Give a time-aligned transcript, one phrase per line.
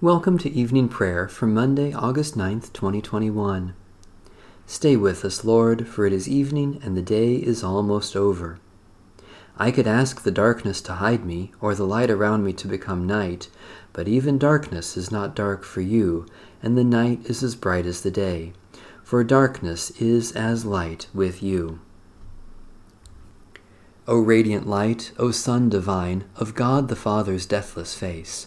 [0.00, 3.74] Welcome to evening prayer for Monday, August 9th, 2021.
[4.64, 8.60] Stay with us, Lord, for it is evening and the day is almost over.
[9.56, 13.08] I could ask the darkness to hide me, or the light around me to become
[13.08, 13.48] night,
[13.92, 16.26] but even darkness is not dark for you,
[16.62, 18.52] and the night is as bright as the day,
[19.02, 21.80] for darkness is as light with you.
[24.06, 28.46] O radiant light, O Sun divine, of God the Father's deathless face,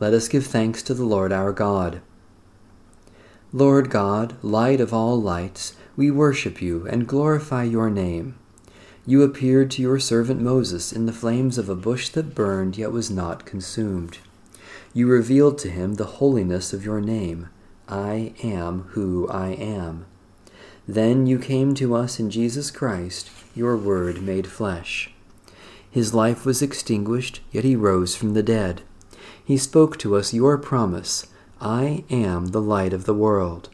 [0.00, 2.00] Let us give thanks to the Lord our God.
[3.52, 8.36] Lord God, light of all lights, we worship you and glorify your name.
[9.06, 12.90] You appeared to your servant Moses in the flames of a bush that burned yet
[12.90, 14.18] was not consumed.
[14.92, 17.48] You revealed to him the holiness of your name.
[17.88, 20.06] I am who I am.
[20.88, 25.12] Then you came to us in Jesus Christ, your Word made flesh.
[25.88, 28.82] His life was extinguished, yet he rose from the dead
[29.44, 31.26] he spoke to us your promise
[31.60, 33.68] I am the light of the world.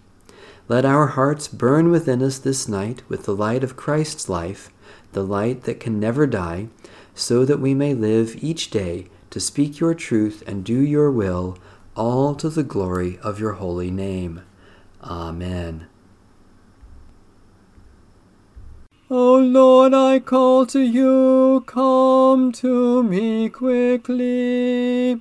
[0.69, 4.71] Let our hearts burn within us this night with the light of Christ's life,
[5.13, 6.69] the light that can never die,
[7.15, 11.59] so that we may live each day to speak your truth and do your will,
[11.97, 14.43] all to the glory of your holy name.
[15.03, 15.87] Amen.
[19.11, 25.21] O Lord, I call to you, come to me quickly.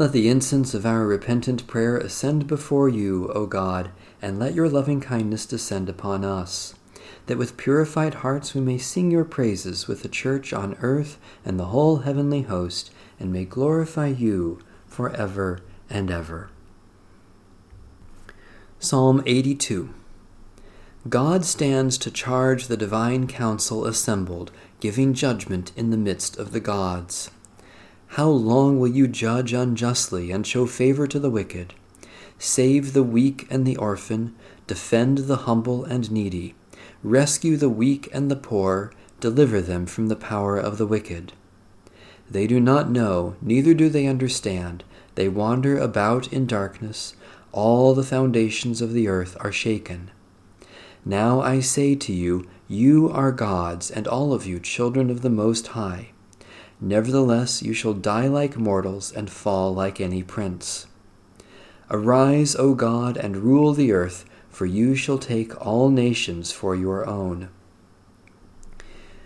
[0.00, 3.90] Let the incense of our repentant prayer ascend before you, O God,
[4.22, 6.74] and let your loving kindness descend upon us,
[7.26, 11.60] that with purified hearts we may sing your praises with the church on earth and
[11.60, 15.60] the whole heavenly host, and may glorify you for ever
[15.90, 16.48] and ever.
[18.78, 19.92] Psalm 82
[21.10, 26.60] God stands to charge the divine council assembled, giving judgment in the midst of the
[26.60, 27.30] gods.
[28.14, 31.74] How long will you judge unjustly and show favor to the wicked?
[32.40, 34.34] Save the weak and the orphan,
[34.66, 36.56] defend the humble and needy,
[37.04, 41.34] rescue the weak and the poor, deliver them from the power of the wicked.
[42.28, 44.82] They do not know, neither do they understand.
[45.14, 47.14] They wander about in darkness.
[47.52, 50.10] All the foundations of the earth are shaken.
[51.04, 55.30] Now I say to you, you are gods, and all of you children of the
[55.30, 56.10] Most High.
[56.80, 60.86] Nevertheless, you shall die like mortals and fall like any prince.
[61.90, 67.06] Arise, O God, and rule the earth, for you shall take all nations for your
[67.06, 67.50] own.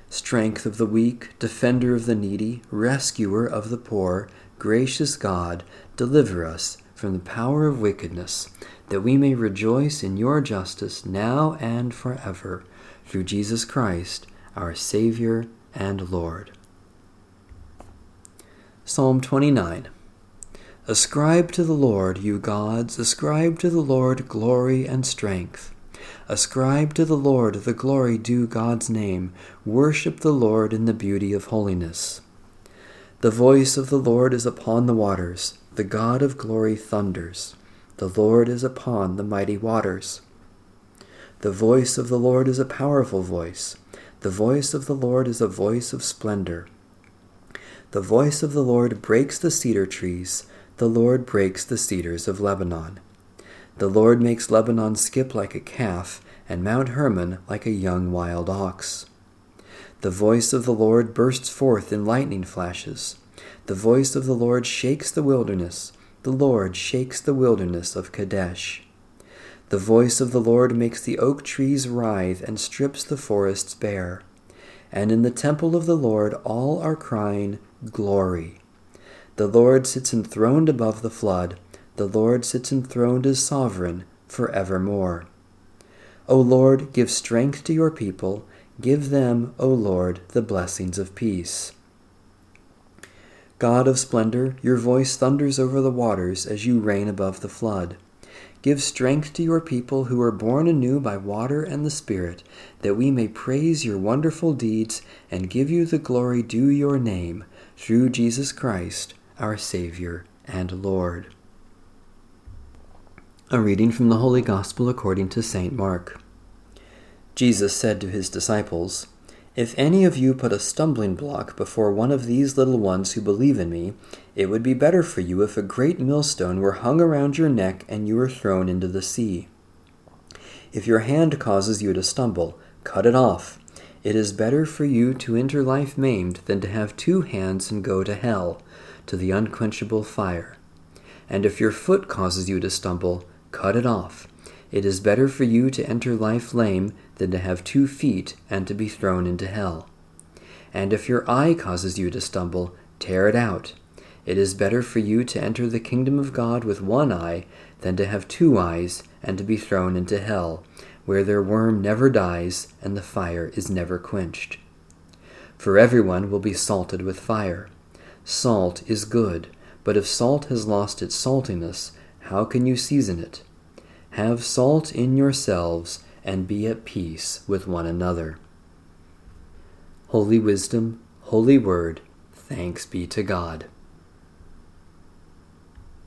[0.08, 4.28] Strength of the weak, defender of the needy, rescuer of the poor,
[4.58, 5.62] gracious God,
[5.96, 8.48] deliver us from the power of wickedness,
[8.88, 12.64] that we may rejoice in your justice now and forever,
[13.06, 16.53] through Jesus Christ, our Savior and Lord.
[18.86, 19.88] Psalm 29
[20.86, 25.74] Ascribe to the Lord, you gods, ascribe to the Lord glory and strength.
[26.28, 29.32] Ascribe to the Lord the glory due God's name.
[29.64, 32.20] Worship the Lord in the beauty of holiness.
[33.22, 35.56] The voice of the Lord is upon the waters.
[35.76, 37.56] The God of glory thunders.
[37.96, 40.20] The Lord is upon the mighty waters.
[41.40, 43.76] The voice of the Lord is a powerful voice.
[44.20, 46.68] The voice of the Lord is a voice of splendor.
[47.94, 50.46] The voice of the Lord breaks the cedar trees.
[50.78, 52.98] The Lord breaks the cedars of Lebanon.
[53.78, 58.50] The Lord makes Lebanon skip like a calf, and Mount Hermon like a young wild
[58.50, 59.06] ox.
[60.00, 63.18] The voice of the Lord bursts forth in lightning flashes.
[63.66, 65.92] The voice of the Lord shakes the wilderness.
[66.24, 68.82] The Lord shakes the wilderness of Kadesh.
[69.68, 74.22] The voice of the Lord makes the oak trees writhe and strips the forests bare.
[74.90, 78.58] And in the temple of the Lord all are crying, Glory.
[79.36, 81.58] The Lord sits enthroned above the flood.
[81.96, 85.26] The Lord sits enthroned as sovereign for evermore.
[86.28, 88.46] O Lord, give strength to your people.
[88.80, 91.72] Give them, O Lord, the blessings of peace.
[93.58, 97.96] God of splendor, your voice thunders over the waters as you reign above the flood.
[98.62, 102.42] Give strength to your people who are born anew by water and the Spirit,
[102.80, 107.44] that we may praise your wonderful deeds and give you the glory due your name,
[107.84, 111.34] through Jesus Christ our Savior and Lord.
[113.50, 115.70] A reading from the Holy Gospel according to St.
[115.70, 116.18] Mark.
[117.34, 119.08] Jesus said to his disciples,
[119.54, 123.20] If any of you put a stumbling block before one of these little ones who
[123.20, 123.92] believe in me,
[124.34, 127.84] it would be better for you if a great millstone were hung around your neck
[127.86, 129.46] and you were thrown into the sea.
[130.72, 133.58] If your hand causes you to stumble, cut it off.
[134.04, 137.82] It is better for you to enter life maimed than to have two hands and
[137.82, 138.60] go to hell
[139.06, 140.58] to the unquenchable fire.
[141.30, 144.28] And if your foot causes you to stumble, cut it off.
[144.70, 148.66] It is better for you to enter life lame than to have two feet and
[148.66, 149.88] to be thrown into hell.
[150.74, 153.72] And if your eye causes you to stumble, tear it out.
[154.26, 157.46] It is better for you to enter the kingdom of God with one eye
[157.80, 160.62] than to have two eyes and to be thrown into hell,
[161.04, 164.58] where their worm never dies and the fire is never quenched.
[165.58, 167.68] For everyone will be salted with fire.
[168.24, 169.48] Salt is good,
[169.82, 173.42] but if salt has lost its saltiness, how can you season it?
[174.12, 178.38] Have salt in yourselves, and be at peace with one another.
[180.08, 182.00] Holy Wisdom, Holy Word,
[182.32, 183.66] thanks be to God.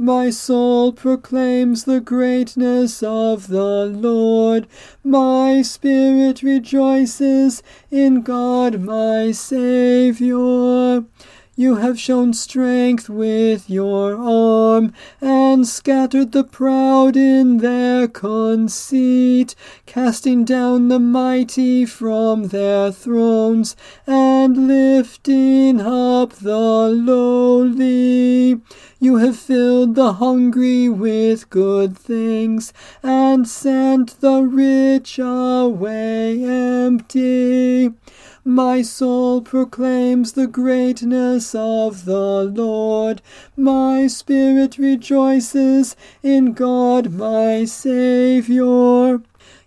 [0.00, 4.68] My soul proclaims the greatness of the Lord.
[5.02, 11.04] My spirit rejoices in God my Saviour.
[11.56, 20.44] You have shown strength with your arm, and scattered the proud in their conceit, casting
[20.44, 23.74] down the mighty from their thrones,
[24.06, 28.60] and lifting up the lowly.
[29.00, 37.92] You have filled the hungry with good things, and sent the rich away empty.
[38.44, 43.22] My soul proclaims the greatness of the Lord.
[43.56, 49.22] My spirit rejoices in God my Saviour.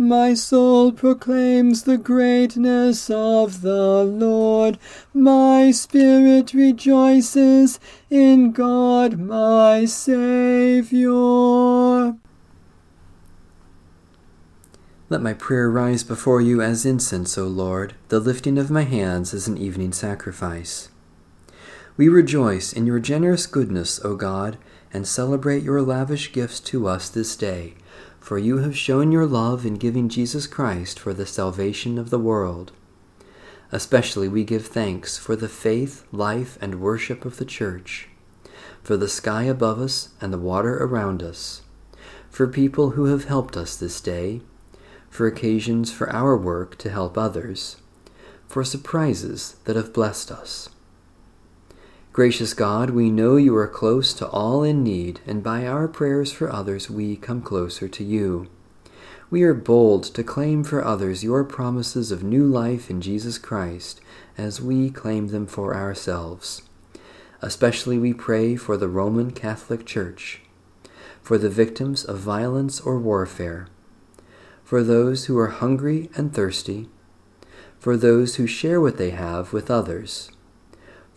[0.00, 4.78] My soul proclaims the greatness of the Lord.
[5.12, 11.16] My spirit rejoices in God my Saviour.
[15.08, 19.34] Let my prayer rise before you as incense, O Lord, the lifting of my hands
[19.34, 20.90] as an evening sacrifice.
[21.96, 24.58] We rejoice in your generous goodness, O God,
[24.92, 27.74] and celebrate your lavish gifts to us this day
[28.20, 32.18] for you have shown your love in giving Jesus Christ for the salvation of the
[32.18, 32.72] world.
[33.70, 38.08] Especially we give thanks for the faith, life, and worship of the Church,
[38.82, 41.62] for the sky above us and the water around us,
[42.30, 44.40] for people who have helped us this day,
[45.10, 47.76] for occasions for our work to help others,
[48.46, 50.70] for surprises that have blessed us.
[52.12, 56.32] Gracious God, we know you are close to all in need, and by our prayers
[56.32, 58.48] for others we come closer to you.
[59.30, 64.00] We are bold to claim for others your promises of new life in Jesus Christ
[64.36, 66.62] as we claim them for ourselves.
[67.40, 70.40] Especially we pray for the Roman Catholic Church,
[71.22, 73.68] for the victims of violence or warfare,
[74.64, 76.88] for those who are hungry and thirsty,
[77.78, 80.32] for those who share what they have with others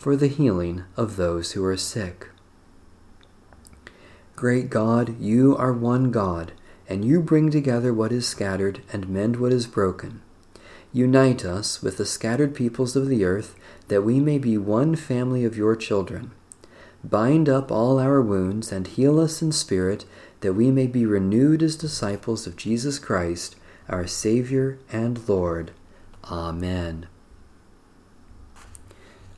[0.02, 2.30] for the healing of those who are sick.
[4.36, 6.54] Great God, you are one God,
[6.90, 10.24] and you bring together what is scattered and mend what is broken.
[10.92, 13.54] Unite us with the scattered peoples of the earth,
[13.90, 16.32] that we may be one family of your children.
[17.04, 20.06] Bind up all our wounds and heal us in spirit,
[20.40, 23.56] that we may be renewed as disciples of Jesus Christ,
[23.88, 25.70] our Savior and Lord.
[26.24, 27.06] Amen.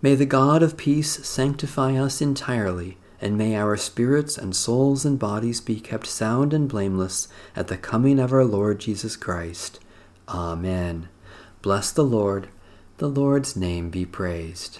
[0.00, 5.18] May the God of peace sanctify us entirely, and may our spirits and souls and
[5.18, 7.26] bodies be kept sound and blameless
[7.56, 9.80] at the coming of our Lord Jesus Christ.
[10.28, 11.08] Amen.
[11.62, 12.48] Bless the Lord.
[12.98, 14.78] The Lord's name be praised.